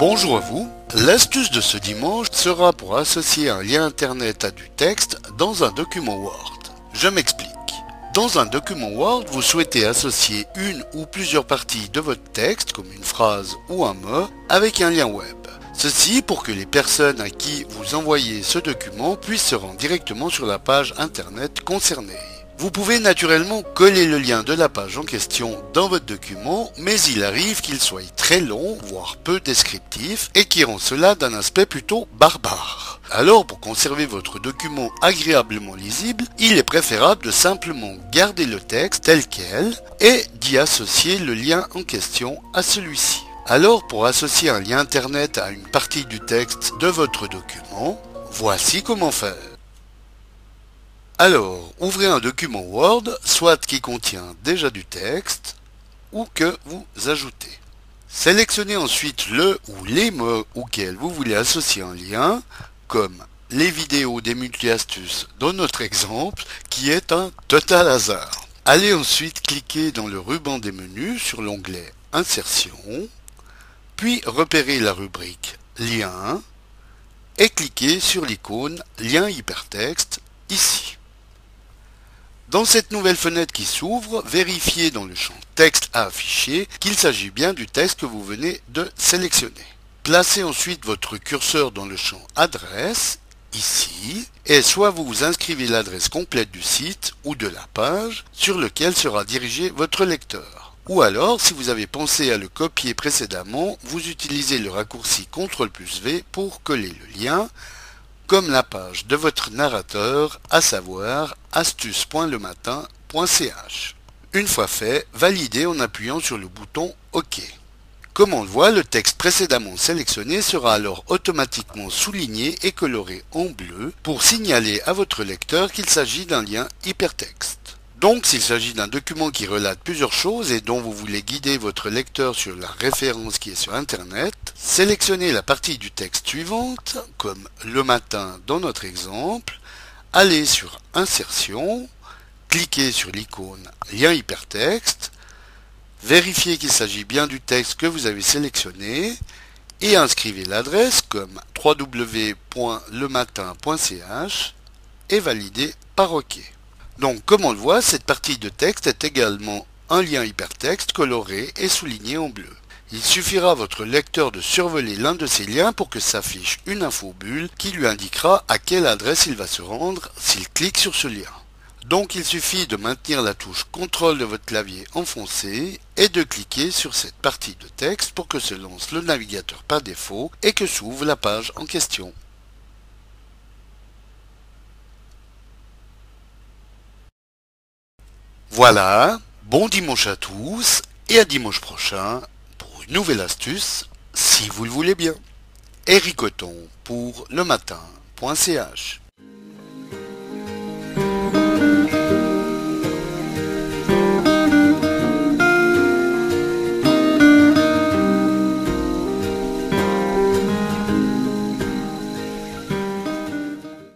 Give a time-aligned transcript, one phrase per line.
[0.00, 0.68] Bonjour à vous.
[0.94, 5.70] L'astuce de ce dimanche sera pour associer un lien internet à du texte dans un
[5.70, 6.58] document Word.
[6.92, 7.48] Je m'explique.
[8.12, 12.92] Dans un document Word, vous souhaitez associer une ou plusieurs parties de votre texte, comme
[12.92, 15.36] une phrase ou un mot, avec un lien web.
[15.74, 20.28] Ceci pour que les personnes à qui vous envoyez ce document puissent se rendre directement
[20.28, 22.33] sur la page internet concernée.
[22.56, 26.98] Vous pouvez naturellement coller le lien de la page en question dans votre document, mais
[27.00, 31.66] il arrive qu'il soit très long, voire peu descriptif, et qui rend cela d'un aspect
[31.66, 33.00] plutôt barbare.
[33.10, 39.04] Alors pour conserver votre document agréablement lisible, il est préférable de simplement garder le texte
[39.04, 43.22] tel quel et d'y associer le lien en question à celui-ci.
[43.46, 48.00] Alors pour associer un lien internet à une partie du texte de votre document,
[48.30, 49.53] voici comment faire.
[51.18, 55.56] Alors, ouvrez un document Word, soit qui contient déjà du texte,
[56.12, 57.60] ou que vous ajoutez.
[58.08, 62.42] Sélectionnez ensuite le ou les mots auxquels vous voulez associer un lien,
[62.88, 68.48] comme les vidéos des multi-astuces dans notre exemple, qui est un total hasard.
[68.64, 73.08] Allez ensuite cliquer dans le ruban des menus sur l'onglet Insertion,
[73.96, 76.42] puis repérez la rubrique Lien
[77.38, 80.83] et cliquez sur l'icône Lien hypertexte ici.
[82.54, 87.30] Dans cette nouvelle fenêtre qui s'ouvre, vérifiez dans le champ Texte à afficher qu'il s'agit
[87.30, 89.66] bien du texte que vous venez de sélectionner.
[90.04, 93.18] Placez ensuite votre curseur dans le champ Adresse,
[93.54, 98.94] ici, et soit vous inscrivez l'adresse complète du site ou de la page sur lequel
[98.94, 100.76] sera dirigé votre lecteur.
[100.86, 105.70] Ou alors, si vous avez pensé à le copier précédemment, vous utilisez le raccourci CTRL
[105.70, 107.48] plus V pour coller le lien
[108.26, 113.96] comme la page de votre narrateur, à savoir astuce.lematin.ch.
[114.32, 117.42] Une fois fait, validez en appuyant sur le bouton OK.
[118.12, 123.46] Comme on le voit, le texte précédemment sélectionné sera alors automatiquement souligné et coloré en
[123.46, 127.63] bleu pour signaler à votre lecteur qu'il s'agit d'un lien hypertexte.
[128.00, 131.90] Donc, s'il s'agit d'un document qui relate plusieurs choses et dont vous voulez guider votre
[131.90, 137.48] lecteur sur la référence qui est sur Internet, sélectionnez la partie du texte suivante, comme
[137.64, 139.58] le matin dans notre exemple,
[140.12, 141.88] allez sur Insertion,
[142.48, 145.12] cliquez sur l'icône Lien hypertexte,
[146.02, 149.16] vérifiez qu'il s'agit bien du texte que vous avez sélectionné
[149.80, 154.54] et inscrivez l'adresse comme www.lematin.ch
[155.10, 156.53] et validez par OK.
[156.98, 161.52] Donc, comme on le voit, cette partie de texte est également un lien hypertexte coloré
[161.56, 162.50] et souligné en bleu.
[162.92, 166.82] Il suffira à votre lecteur de survoler l'un de ces liens pour que s'affiche une
[166.84, 171.08] infobulle qui lui indiquera à quelle adresse il va se rendre s'il clique sur ce
[171.08, 171.30] lien.
[171.86, 176.70] Donc il suffit de maintenir la touche CTRL de votre clavier enfoncé et de cliquer
[176.70, 180.66] sur cette partie de texte pour que se lance le navigateur par défaut et que
[180.66, 182.12] s'ouvre la page en question.
[188.56, 192.20] Voilà, bon dimanche à tous et à dimanche prochain
[192.56, 195.14] pour une nouvelle astuce, si vous le voulez bien.
[196.84, 197.42] Pour le